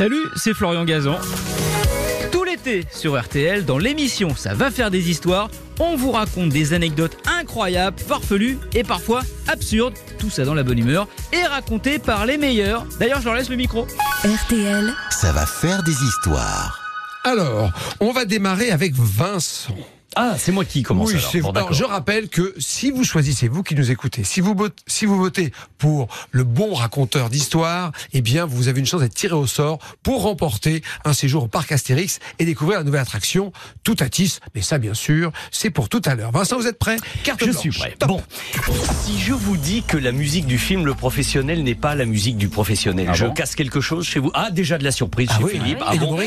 Salut, 0.00 0.30
c'est 0.34 0.54
Florian 0.54 0.86
Gazan. 0.86 1.18
Tout 2.32 2.42
l'été 2.42 2.86
sur 2.90 3.20
RTL, 3.20 3.66
dans 3.66 3.76
l'émission 3.76 4.34
Ça 4.34 4.54
va 4.54 4.70
faire 4.70 4.90
des 4.90 5.10
histoires, 5.10 5.50
on 5.78 5.94
vous 5.94 6.10
raconte 6.10 6.48
des 6.48 6.72
anecdotes 6.72 7.18
incroyables, 7.28 7.98
farfelues 7.98 8.56
et 8.72 8.82
parfois 8.82 9.20
absurdes, 9.46 9.92
tout 10.18 10.30
ça 10.30 10.46
dans 10.46 10.54
la 10.54 10.62
bonne 10.62 10.78
humeur, 10.78 11.06
et 11.34 11.44
racontées 11.44 11.98
par 11.98 12.24
les 12.24 12.38
meilleurs. 12.38 12.86
D'ailleurs, 12.98 13.20
je 13.20 13.26
leur 13.26 13.34
laisse 13.34 13.50
le 13.50 13.56
micro. 13.56 13.86
RTL, 14.24 14.90
Ça 15.10 15.32
va 15.32 15.44
faire 15.44 15.82
des 15.82 16.02
histoires. 16.02 16.80
Alors, 17.22 17.70
on 18.00 18.12
va 18.12 18.24
démarrer 18.24 18.70
avec 18.70 18.94
Vincent. 18.94 19.76
Ah, 20.22 20.34
c'est 20.38 20.52
moi 20.52 20.66
qui 20.66 20.82
commence 20.82 21.12
Oui, 21.12 21.18
alors. 21.38 21.52
Bon, 21.52 21.72
je 21.72 21.82
rappelle 21.82 22.28
que 22.28 22.54
si 22.58 22.90
vous 22.90 23.04
choisissez, 23.04 23.48
vous 23.48 23.62
qui 23.62 23.74
nous 23.74 23.90
écoutez, 23.90 24.22
si 24.22 24.40
vous, 24.42 24.54
vot- 24.54 24.68
si 24.86 25.06
vous 25.06 25.16
votez 25.16 25.50
pour 25.78 26.08
le 26.30 26.44
bon 26.44 26.74
raconteur 26.74 27.30
d'histoire, 27.30 27.92
eh 28.12 28.20
bien, 28.20 28.44
vous 28.44 28.68
avez 28.68 28.80
une 28.80 28.86
chance 28.86 29.00
d'être 29.00 29.14
tiré 29.14 29.32
au 29.34 29.46
sort 29.46 29.78
pour 30.02 30.22
remporter 30.22 30.82
un 31.06 31.14
séjour 31.14 31.44
au 31.44 31.48
parc 31.48 31.72
Astérix 31.72 32.18
et 32.38 32.44
découvrir 32.44 32.78
la 32.80 32.84
nouvelle 32.84 33.00
attraction 33.00 33.50
Tout 33.82 33.96
à 34.00 34.10
Tis. 34.10 34.40
Mais 34.54 34.60
ça, 34.60 34.76
bien 34.76 34.92
sûr, 34.92 35.32
c'est 35.50 35.70
pour 35.70 35.88
tout 35.88 36.02
à 36.04 36.14
l'heure. 36.14 36.32
Vincent, 36.32 36.58
vous 36.58 36.66
êtes 36.66 36.78
prêt? 36.78 36.96
Carte 37.24 37.40
Je 37.40 37.46
blanche. 37.46 37.58
suis 37.60 37.70
prêt. 37.70 37.94
Top. 37.98 38.08
Bon, 38.10 38.22
si 39.06 39.18
je 39.20 39.32
vous 39.32 39.56
dis 39.56 39.82
que 39.84 39.96
la 39.96 40.12
musique 40.12 40.44
du 40.46 40.58
film 40.58 40.84
Le 40.84 40.94
Professionnel 40.94 41.62
n'est 41.62 41.74
pas 41.74 41.94
la 41.94 42.04
musique 42.04 42.36
du 42.36 42.48
professionnel, 42.50 43.06
Ah 43.10 43.14
je 43.14 43.24
bon 43.24 43.32
casse 43.32 43.54
quelque 43.54 43.80
chose 43.80 44.04
chez 44.06 44.20
vous? 44.20 44.30
Ah, 44.34 44.50
déjà 44.50 44.76
de 44.76 44.84
la 44.84 44.92
surprise 44.92 45.28
Ah 45.32 45.38
chez 45.38 45.44
oui, 45.44 45.50
Philippe. 45.52 45.78
oui. 45.80 45.84
Ah 45.86 45.94
Et 45.94 45.98
bon. 45.98 46.18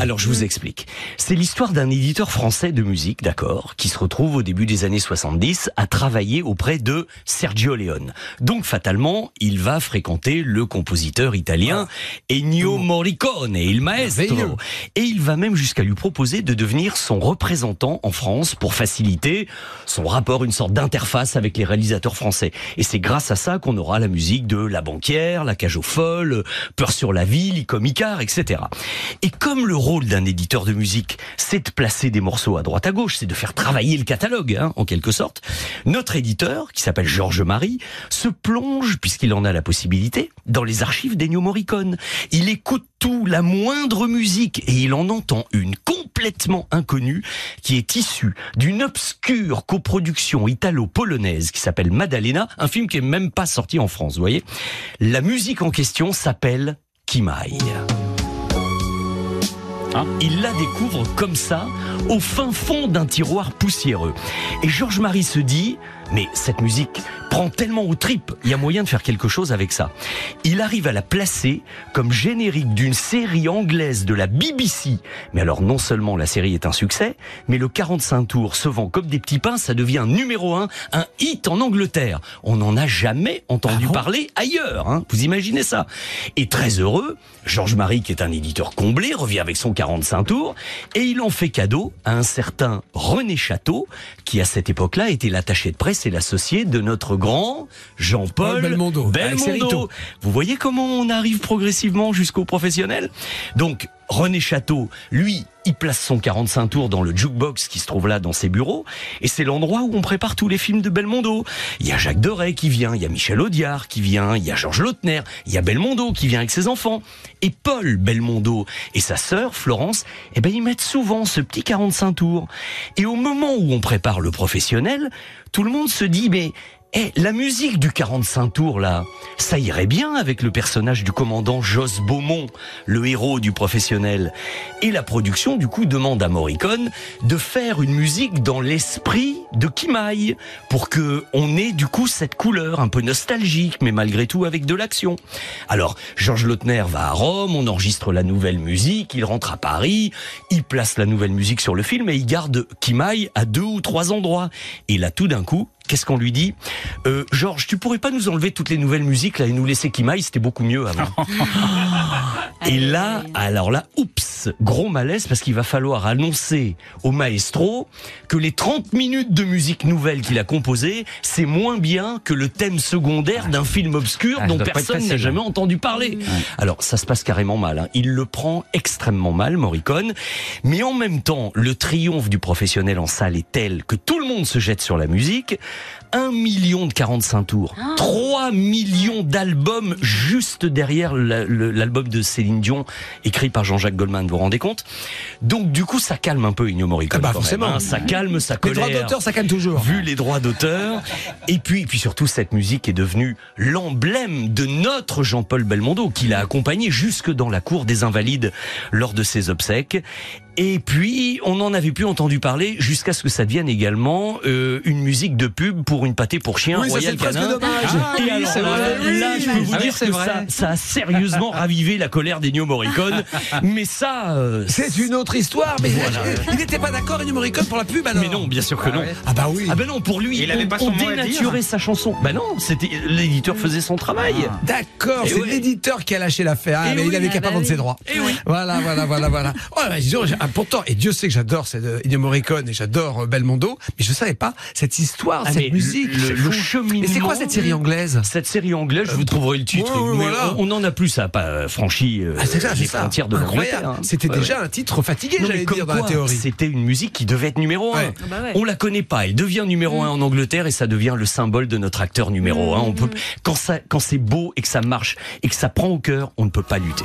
Alors 0.00 0.18
je 0.18 0.28
vous 0.28 0.42
explique. 0.42 0.86
C'est 1.18 1.34
l'histoire 1.34 1.72
d'un 1.72 1.90
éditeur 1.90 2.30
français 2.30 2.72
de 2.72 2.82
musique, 2.82 3.22
d'accord, 3.22 3.41
qui 3.76 3.88
se 3.88 3.98
retrouve 3.98 4.36
au 4.36 4.42
début 4.42 4.66
des 4.66 4.84
années 4.84 4.98
70 4.98 5.70
à 5.76 5.86
travailler 5.86 6.42
auprès 6.42 6.78
de 6.78 7.06
Sergio 7.24 7.74
Leone. 7.74 8.12
Donc 8.40 8.64
fatalement, 8.64 9.32
il 9.40 9.58
va 9.58 9.80
fréquenter 9.80 10.42
le 10.42 10.66
compositeur 10.66 11.34
italien 11.34 11.88
Ennio 12.30 12.78
Morricone, 12.78 13.56
il 13.56 13.80
maestro. 13.80 14.56
Et 14.94 15.02
il 15.02 15.20
va 15.20 15.36
même 15.36 15.56
jusqu'à 15.56 15.82
lui 15.82 15.94
proposer 15.94 16.42
de 16.42 16.54
devenir 16.54 16.96
son 16.96 17.20
représentant 17.20 18.00
en 18.02 18.12
France 18.12 18.54
pour 18.54 18.74
faciliter 18.74 19.48
son 19.86 20.04
rapport, 20.04 20.44
une 20.44 20.52
sorte 20.52 20.72
d'interface 20.72 21.36
avec 21.36 21.56
les 21.56 21.64
réalisateurs 21.64 22.16
français. 22.16 22.52
Et 22.76 22.82
c'est 22.82 23.00
grâce 23.00 23.30
à 23.30 23.36
ça 23.36 23.58
qu'on 23.58 23.76
aura 23.76 23.98
la 23.98 24.08
musique 24.08 24.46
de 24.46 24.58
La 24.58 24.82
Banquière, 24.82 25.44
La 25.44 25.54
Cage 25.54 25.76
aux 25.76 25.82
Folles, 25.82 26.44
Peur 26.76 26.92
sur 26.92 27.12
la 27.12 27.24
ville, 27.24 27.58
Icom 27.58 27.84
Icar, 27.84 28.20
etc. 28.20 28.62
Et 29.22 29.30
comme 29.30 29.66
le 29.66 29.76
rôle 29.76 30.06
d'un 30.06 30.24
éditeur 30.24 30.64
de 30.64 30.72
musique, 30.72 31.18
c'est 31.36 31.66
de 31.66 31.70
placer 31.70 32.10
des 32.10 32.20
morceaux 32.20 32.56
à 32.56 32.62
droite 32.62 32.86
à 32.86 32.92
gauche, 32.92 33.18
c'est 33.22 33.26
de 33.26 33.34
faire 33.34 33.54
travailler 33.54 33.96
le 33.96 34.02
catalogue, 34.02 34.56
hein, 34.60 34.72
en 34.74 34.84
quelque 34.84 35.12
sorte, 35.12 35.42
notre 35.86 36.16
éditeur, 36.16 36.72
qui 36.72 36.82
s'appelle 36.82 37.06
Georges 37.06 37.42
Marie, 37.42 37.78
se 38.10 38.26
plonge, 38.26 38.96
puisqu'il 38.96 39.32
en 39.32 39.44
a 39.44 39.52
la 39.52 39.62
possibilité, 39.62 40.32
dans 40.44 40.64
les 40.64 40.82
archives 40.82 41.16
d'Ennio 41.16 41.40
Morricone. 41.40 41.98
Il 42.32 42.48
écoute 42.48 42.84
tout, 42.98 43.24
la 43.24 43.40
moindre 43.40 44.08
musique, 44.08 44.64
et 44.66 44.72
il 44.72 44.92
en 44.92 45.08
entend 45.08 45.44
une 45.52 45.76
complètement 45.76 46.66
inconnue 46.72 47.22
qui 47.62 47.76
est 47.76 47.94
issue 47.94 48.34
d'une 48.56 48.82
obscure 48.82 49.66
coproduction 49.66 50.48
italo-polonaise 50.48 51.52
qui 51.52 51.60
s'appelle 51.60 51.92
Maddalena, 51.92 52.48
un 52.58 52.66
film 52.66 52.88
qui 52.88 52.96
est 52.96 53.02
même 53.02 53.30
pas 53.30 53.46
sorti 53.46 53.78
en 53.78 53.86
France, 53.86 54.14
vous 54.16 54.22
voyez. 54.22 54.42
La 54.98 55.20
musique 55.20 55.62
en 55.62 55.70
question 55.70 56.12
s'appelle 56.12 56.76
Kimai. 57.06 57.56
Hein 59.94 60.06
il 60.20 60.40
la 60.40 60.52
découvre 60.54 61.04
comme 61.16 61.36
ça, 61.36 61.66
au 62.08 62.18
fin 62.18 62.50
fond 62.52 62.86
d'un 62.86 63.04
tiroir 63.04 63.52
poussiéreux. 63.52 64.14
Et 64.62 64.68
Georges 64.68 65.00
Marie 65.00 65.22
se 65.22 65.38
dit, 65.38 65.78
mais 66.12 66.28
cette 66.34 66.60
musique 66.60 67.00
prend 67.30 67.48
tellement 67.48 67.84
aux 67.84 67.94
tripes, 67.94 68.32
il 68.44 68.50
y 68.50 68.54
a 68.54 68.58
moyen 68.58 68.82
de 68.82 68.88
faire 68.88 69.02
quelque 69.02 69.26
chose 69.26 69.52
avec 69.52 69.72
ça. 69.72 69.90
Il 70.44 70.60
arrive 70.60 70.86
à 70.86 70.92
la 70.92 71.00
placer 71.00 71.62
comme 71.94 72.12
générique 72.12 72.74
d'une 72.74 72.92
série 72.92 73.48
anglaise 73.48 74.04
de 74.04 74.12
la 74.12 74.26
BBC. 74.26 74.98
Mais 75.32 75.40
alors 75.40 75.62
non 75.62 75.78
seulement 75.78 76.18
la 76.18 76.26
série 76.26 76.52
est 76.52 76.66
un 76.66 76.72
succès, 76.72 77.16
mais 77.48 77.56
le 77.56 77.68
45 77.68 78.26
tours 78.26 78.54
se 78.54 78.68
vend 78.68 78.90
comme 78.90 79.06
des 79.06 79.18
petits 79.18 79.38
pains, 79.38 79.56
ça 79.56 79.72
devient 79.72 80.04
numéro 80.06 80.54
un, 80.54 80.68
un 80.92 81.06
hit 81.20 81.48
en 81.48 81.60
Angleterre. 81.62 82.20
On 82.42 82.56
n'en 82.56 82.76
a 82.76 82.86
jamais 82.86 83.44
entendu 83.48 83.86
parler 83.86 84.28
ailleurs, 84.36 84.88
hein. 84.88 85.04
vous 85.08 85.24
imaginez 85.24 85.62
ça. 85.62 85.86
Et 86.36 86.48
très 86.48 86.80
heureux, 86.80 87.16
Georges 87.46 87.76
Marie, 87.76 88.02
qui 88.02 88.12
est 88.12 88.20
un 88.20 88.30
éditeur 88.30 88.74
comblé, 88.74 89.14
revient 89.14 89.40
avec 89.40 89.56
son 89.56 89.72
45 89.72 90.24
tours, 90.24 90.54
et 90.94 91.00
il 91.00 91.22
en 91.22 91.30
fait 91.30 91.48
cadeau 91.48 91.94
à 92.04 92.12
un 92.12 92.22
certain 92.22 92.82
René 92.92 93.38
Château, 93.38 93.88
qui 94.26 94.38
à 94.40 94.44
cette 94.44 94.68
époque-là 94.68 95.08
était 95.08 95.30
l'attaché 95.30 95.70
de 95.72 95.76
presse 95.76 96.01
et 96.06 96.10
l'associé 96.10 96.64
de 96.64 96.80
notre 96.80 97.16
grand 97.16 97.68
Jean-Paul 97.96 98.60
Paul 98.60 98.62
Belmondo, 98.62 99.10
rideaux. 99.12 99.88
Vous 100.20 100.32
voyez 100.32 100.56
comment 100.56 100.86
on 100.86 101.08
arrive 101.10 101.38
progressivement 101.38 102.12
jusqu'au 102.12 102.44
professionnel? 102.44 103.10
Donc, 103.56 103.88
René 104.08 104.40
Château, 104.40 104.88
lui, 105.10 105.46
il 105.64 105.74
place 105.74 106.00
son 106.00 106.18
45 106.18 106.68
tours 106.68 106.88
dans 106.88 107.02
le 107.02 107.16
jukebox 107.16 107.68
qui 107.68 107.78
se 107.78 107.86
trouve 107.86 108.08
là 108.08 108.18
dans 108.18 108.32
ses 108.32 108.48
bureaux, 108.48 108.84
et 109.20 109.28
c'est 109.28 109.44
l'endroit 109.44 109.82
où 109.82 109.94
on 109.94 110.00
prépare 110.00 110.36
tous 110.36 110.48
les 110.48 110.58
films 110.58 110.82
de 110.82 110.90
Belmondo. 110.90 111.44
Il 111.80 111.86
y 111.86 111.92
a 111.92 111.98
Jacques 111.98 112.20
Deray 112.20 112.54
qui 112.54 112.68
vient, 112.68 112.94
il 112.94 113.02
y 113.02 113.06
a 113.06 113.08
Michel 113.08 113.40
Audiard 113.40 113.88
qui 113.88 114.00
vient, 114.00 114.36
il 114.36 114.44
y 114.44 114.50
a 114.50 114.56
Georges 114.56 114.80
Lautner, 114.80 115.22
il 115.46 115.52
y 115.52 115.58
a 115.58 115.62
Belmondo 115.62 116.12
qui 116.12 116.26
vient 116.26 116.40
avec 116.40 116.50
ses 116.50 116.68
enfants. 116.68 117.02
Et 117.40 117.50
Paul 117.50 117.96
Belmondo 117.96 118.66
et 118.94 119.00
sa 119.00 119.16
sœur, 119.16 119.54
Florence, 119.54 120.04
eh 120.34 120.40
ben, 120.40 120.52
ils 120.52 120.62
mettent 120.62 120.80
souvent 120.80 121.24
ce 121.24 121.40
petit 121.40 121.62
45 121.62 122.12
tours. 122.12 122.48
Et 122.96 123.06
au 123.06 123.14
moment 123.14 123.54
où 123.54 123.72
on 123.72 123.80
prépare 123.80 124.20
le 124.20 124.30
professionnel, 124.30 125.10
tout 125.52 125.62
le 125.62 125.70
monde 125.70 125.88
se 125.88 126.04
dit, 126.04 126.28
mais 126.28 126.52
eh, 126.94 127.10
la 127.16 127.32
musique 127.32 127.78
du 127.78 127.90
45 127.90 128.48
tours, 128.52 128.78
là, 128.78 129.04
ça 129.38 129.58
irait 129.58 129.86
bien 129.86 130.14
avec 130.14 130.42
le 130.42 130.50
personnage 130.50 131.04
du 131.04 131.12
commandant 131.12 131.62
Jos 131.62 132.02
Beaumont, 132.06 132.48
le 132.84 133.06
héros 133.06 133.40
du 133.40 133.52
professionnel. 133.52 134.34
Et 134.82 134.90
la 134.90 135.02
production, 135.02 135.56
du 135.56 135.68
coup, 135.68 135.86
demande 135.86 136.22
à 136.22 136.28
Morricone 136.28 136.90
de 137.22 137.36
faire 137.38 137.80
une 137.80 137.94
musique 137.94 138.42
dans 138.42 138.60
l'esprit 138.60 139.38
de 139.54 139.68
Kimai, 139.68 140.36
pour 140.68 140.90
que 140.90 141.24
on 141.32 141.56
ait, 141.56 141.72
du 141.72 141.86
coup, 141.86 142.06
cette 142.06 142.34
couleur 142.34 142.80
un 142.80 142.88
peu 142.88 143.00
nostalgique, 143.00 143.78
mais 143.80 143.92
malgré 143.92 144.26
tout 144.26 144.44
avec 144.44 144.66
de 144.66 144.74
l'action. 144.74 145.16
Alors, 145.70 145.96
Georges 146.16 146.44
Lautner 146.44 146.84
va 146.86 147.08
à 147.08 147.12
Rome, 147.12 147.56
on 147.56 147.68
enregistre 147.68 148.12
la 148.12 148.22
nouvelle 148.22 148.58
musique, 148.58 149.14
il 149.14 149.24
rentre 149.24 149.52
à 149.52 149.56
Paris, 149.56 150.12
il 150.50 150.62
place 150.62 150.98
la 150.98 151.06
nouvelle 151.06 151.32
musique 151.32 151.62
sur 151.62 151.74
le 151.74 151.82
film 151.82 152.10
et 152.10 152.16
il 152.16 152.26
garde 152.26 152.66
Kimai 152.80 153.30
à 153.34 153.46
deux 153.46 153.62
ou 153.62 153.80
trois 153.80 154.12
endroits. 154.12 154.50
Et 154.88 154.98
là, 154.98 155.10
tout 155.10 155.26
d'un 155.26 155.42
coup, 155.42 155.68
Qu'est-ce 155.92 156.06
qu'on 156.06 156.16
lui 156.16 156.32
dit 156.32 156.54
euh, 157.06 157.26
Georges, 157.32 157.66
tu 157.66 157.76
pourrais 157.76 157.98
pas 157.98 158.10
nous 158.10 158.30
enlever 158.30 158.50
toutes 158.50 158.70
les 158.70 158.78
nouvelles 158.78 159.02
musiques 159.04 159.38
là 159.38 159.44
et 159.44 159.52
nous 159.52 159.66
laisser 159.66 159.90
Kimai 159.90 160.22
C'était 160.22 160.38
beaucoup 160.40 160.64
mieux 160.64 160.86
avant. 160.86 161.04
et 162.66 162.78
là, 162.80 163.24
alors 163.34 163.70
là, 163.70 163.84
oups, 163.98 164.48
gros 164.62 164.88
malaise 164.88 165.26
parce 165.26 165.40
qu'il 165.42 165.52
va 165.52 165.62
falloir 165.64 166.06
annoncer 166.06 166.76
au 167.02 167.12
maestro 167.12 167.88
que 168.28 168.38
les 168.38 168.52
30 168.52 168.94
minutes 168.94 169.34
de 169.34 169.44
musique 169.44 169.84
nouvelle 169.84 170.22
qu'il 170.22 170.38
a 170.38 170.44
composées, 170.44 171.04
c'est 171.20 171.44
moins 171.44 171.76
bien 171.76 172.22
que 172.24 172.32
le 172.32 172.48
thème 172.48 172.78
secondaire 172.78 173.48
d'un 173.48 173.64
film 173.64 173.94
obscur 173.94 174.38
Ah, 174.40 174.46
dont 174.46 174.56
personne 174.56 175.06
n'a 175.06 175.18
jamais 175.18 175.40
entendu 175.40 175.76
parler. 175.76 176.18
Alors 176.56 176.82
ça 176.82 176.96
se 176.96 177.04
passe 177.04 177.22
carrément 177.22 177.58
mal. 177.58 177.78
hein. 177.78 177.88
Il 177.92 178.08
le 178.08 178.24
prend 178.24 178.64
extrêmement 178.72 179.32
mal, 179.32 179.58
Morricone. 179.58 180.14
Mais 180.64 180.82
en 180.82 180.94
même 180.94 181.20
temps, 181.20 181.52
le 181.54 181.74
triomphe 181.74 182.30
du 182.30 182.38
professionnel 182.38 182.98
en 182.98 183.06
salle 183.06 183.36
est 183.36 183.52
tel 183.52 183.84
que 183.84 183.94
tout 183.94 184.18
le 184.18 184.26
monde 184.26 184.46
se 184.46 184.58
jette 184.58 184.80
sur 184.80 184.96
la 184.96 185.06
musique. 185.06 185.58
Un 186.14 186.30
million 186.30 186.86
de 186.86 186.92
45 186.92 187.44
tours, 187.44 187.74
3 187.96 188.50
millions 188.52 189.22
d'albums 189.22 189.96
juste 190.02 190.66
derrière 190.66 191.14
l'album 191.14 192.06
de 192.08 192.20
Céline 192.20 192.60
Dion, 192.60 192.84
écrit 193.24 193.48
par 193.48 193.64
Jean-Jacques 193.64 193.96
Goldman, 193.96 194.24
vous 194.26 194.28
vous 194.36 194.36
rendez 194.36 194.58
compte? 194.58 194.84
Donc 195.40 195.72
du 195.72 195.86
coup, 195.86 195.98
ça 195.98 196.18
calme 196.18 196.44
un 196.44 196.52
peu 196.52 196.68
Ennio 196.68 196.86
Morricone. 196.86 197.18
Ah 197.18 197.22
bah, 197.22 197.28
même, 197.28 197.34
forcément. 197.34 197.66
hein. 197.66 197.78
Ça 197.80 197.98
calme 197.98 198.36
Les 198.36 198.56
colère 198.56 198.88
droits 198.88 199.00
d'auteur, 199.00 199.22
ça 199.22 199.32
calme 199.32 199.48
toujours. 199.48 199.80
vu 199.80 200.02
les 200.02 200.14
droits 200.14 200.38
d'auteur. 200.38 201.00
Et 201.48 201.58
puis, 201.58 201.80
et 201.82 201.86
puis 201.86 201.98
surtout, 201.98 202.26
cette 202.26 202.52
musique 202.52 202.90
est 202.90 202.92
devenue 202.92 203.36
l'emblème 203.56 204.52
de 204.52 204.66
notre 204.66 205.22
Jean-Paul 205.22 205.64
Belmondo, 205.64 206.10
qui 206.10 206.26
l'a 206.28 206.40
accompagné 206.40 206.90
jusque 206.90 207.30
dans 207.30 207.48
la 207.48 207.62
cour 207.62 207.86
des 207.86 208.04
Invalides 208.04 208.52
lors 208.90 209.14
de 209.14 209.22
ses 209.22 209.48
obsèques. 209.48 210.02
Et 210.58 210.78
puis, 210.80 211.40
on 211.44 211.54
n'en 211.56 211.72
avait 211.72 211.92
plus 211.92 212.04
entendu 212.04 212.38
parler 212.38 212.76
jusqu'à 212.78 213.14
ce 213.14 213.22
que 213.22 213.30
ça 213.30 213.46
devienne 213.46 213.70
également 213.70 214.38
euh, 214.44 214.80
une 214.84 214.98
musique 215.02 215.34
de 215.36 215.46
pub 215.46 215.82
pour 215.82 216.04
une 216.04 216.14
pâtée 216.14 216.38
pour 216.40 216.58
chien 216.58 216.78
Oui, 216.82 216.88
ça, 216.88 216.92
Royal 216.96 217.12
c'est 217.12 217.16
presque 217.16 217.38
Canin. 217.38 217.48
dommage. 217.52 217.70
Ah 217.94 218.14
Et 218.18 218.22
oui, 218.22 218.44
alors 218.54 218.76
vrai. 218.76 219.18
là, 219.18 219.38
je 219.38 219.44
peux 219.46 219.50
vous 219.60 219.72
Ah 219.72 219.76
oui, 219.78 219.82
dire 219.84 219.98
que 219.98 220.12
ça, 220.12 220.44
ça 220.48 220.68
a 220.70 220.76
sérieusement 220.76 221.50
ravivé 221.52 221.96
la 221.96 222.08
colère 222.08 222.38
d'Ennio 222.40 222.66
Morricone. 222.66 223.24
Mais 223.62 223.86
ça, 223.86 224.32
euh, 224.36 224.64
C'est 224.68 224.98
une 224.98 225.14
autre 225.14 225.36
histoire, 225.36 225.76
mais 225.82 225.88
Voilà. 225.88 226.18
il 226.52 226.58
n'était 226.58 226.78
pas 226.78 226.90
d'accord, 226.90 227.20
Ennio 227.22 227.32
Morricone, 227.32 227.64
pour 227.64 227.78
la 227.78 227.84
pub 227.84 228.06
alors 228.06 228.22
mais 228.22 228.28
non, 228.28 228.46
bien 228.46 228.60
sûr 228.62 228.76
que 228.82 228.90
non. 228.90 229.02
Ah 229.24 229.32
bah 229.32 229.46
oui. 229.48 229.68
Ah 229.70 229.74
ben 229.74 229.86
non, 229.86 230.02
pour 230.02 230.20
lui, 230.20 230.38
Il 230.42 230.50
avait 230.52 230.64
on, 230.64 230.68
pas 230.68 230.78
son 230.78 230.88
on 230.88 230.90
dénaturait 230.96 231.62
sa 231.62 231.78
chanson. 231.78 232.14
Ben 232.22 232.34
non, 232.34 232.58
c'était 232.58 232.90
l'éditeur 233.06 233.56
faisait 233.56 233.80
son 233.80 233.96
travail. 233.96 234.34
D'accord, 234.64 235.24
Et 235.24 235.30
c'est 235.30 235.40
ouais. 235.40 235.46
l'éditeur 235.48 236.04
qui 236.04 236.14
a 236.14 236.18
lâché 236.18 236.44
l'affaire. 236.44 236.80
Ah, 236.84 236.94
mais 236.94 237.06
il 237.06 237.16
avait 237.16 237.28
Ah 237.30 237.32
qu'à 237.32 237.40
pas 237.40 237.46
bah 237.48 237.54
vendre 237.54 237.62
oui. 237.62 237.68
ses 237.68 237.76
droits. 237.76 237.96
Et 238.14 238.20
oui. 238.20 238.34
Voilà, 238.44 238.80
voilà, 238.80 239.06
voilà, 239.06 239.28
voilà. 239.30 239.54
Oh, 239.76 239.80
bah, 239.88 239.96
Ah, 240.44 240.48
pourtant, 240.52 240.82
et 240.88 240.96
Dieu 240.96 241.12
sait 241.12 241.28
que 241.28 241.32
j'adore 241.34 241.68
cette, 241.68 241.84
euh, 241.84 242.00
Ennio 242.04 242.18
Morricone 242.18 242.68
et 242.68 242.72
j'adore 242.72 243.20
euh, 243.22 243.26
Belmondo, 243.26 243.78
mais 243.96 244.04
je 244.04 244.12
savais 244.12 244.34
pas 244.34 244.54
cette 244.74 244.98
histoire, 244.98 245.44
Ah, 245.46 245.50
mais 245.54 245.62
cette 245.64 245.72
musique. 245.72 246.08
le- 246.12 246.50
cheminement- 246.50 247.04
Et 247.04 247.06
c'est 247.06 247.20
quoi 247.20 247.36
cette 247.36 247.52
série 247.52 247.72
anglaise? 247.72 248.20
Cette 248.24 248.46
série 248.48 248.74
anglaise, 248.74 249.06
je 249.08 249.14
vous 249.14 249.24
trouverai 249.24 249.58
le 249.58 249.64
titre. 249.64 249.94
ouais, 249.94 250.02
ouais, 250.10 250.16
mais 250.16 250.24
voilà. 250.24 250.54
on, 250.58 250.68
on 250.68 250.74
en 250.74 250.82
a 250.82 250.90
plus, 250.90 251.08
ça 251.10 251.22
n'a 251.22 251.28
pas 251.28 251.44
euh, 251.44 251.68
franchi 251.68 252.22
euh, 252.24 252.34
Ah, 252.40 252.46
ça, 252.46 252.74
les 252.74 252.86
frontières 252.86 253.28
de 253.28 253.36
l'Angleterre. 253.36 253.88
Hein. 253.90 253.96
C'était 254.02 254.28
Ouais, 254.28 254.38
déjà 254.38 254.58
ouais. 254.58 254.64
un 254.64 254.68
titre 254.68 255.00
fatigué, 255.02 255.36
mais 255.40 255.46
j'allais 255.46 255.64
dire, 255.64 255.86
dans 255.86 255.94
la 255.94 256.02
théorie. 256.02 256.34
C'était 256.36 256.66
une 256.66 256.82
musique 256.82 257.12
qui 257.12 257.24
devait 257.24 257.46
être 257.48 257.58
numéro 257.58 257.94
un. 257.94 257.98
Ouais. 257.98 258.14
Ah 258.20 258.26
bah 258.28 258.42
ouais. 258.42 258.52
On 258.56 258.64
la 258.64 258.74
connaît 258.74 259.02
pas, 259.04 259.26
elle 259.26 259.36
devient 259.36 259.64
numéro 259.66 260.02
un 260.02 260.08
en 260.08 260.20
Angleterre 260.20 260.66
et 260.66 260.72
ça 260.72 260.88
devient 260.88 261.14
le 261.16 261.24
symbole 261.26 261.68
de 261.68 261.78
notre 261.78 262.00
acteur 262.00 262.32
numéro 262.32 262.74
un. 262.74 262.80
On 262.80 262.92
peut, 262.92 263.08
quand 263.44 263.54
ça, 263.54 263.78
quand 263.88 264.00
c'est 264.00 264.18
beau 264.18 264.52
et 264.56 264.62
que 264.62 264.68
ça 264.68 264.80
marche 264.80 265.14
et 265.44 265.48
que 265.48 265.54
ça 265.54 265.68
prend 265.68 265.88
au 265.88 266.00
cœur, 266.00 266.32
on 266.36 266.44
ne 266.46 266.50
peut 266.50 266.64
pas 266.64 266.78
lutter. 266.78 267.04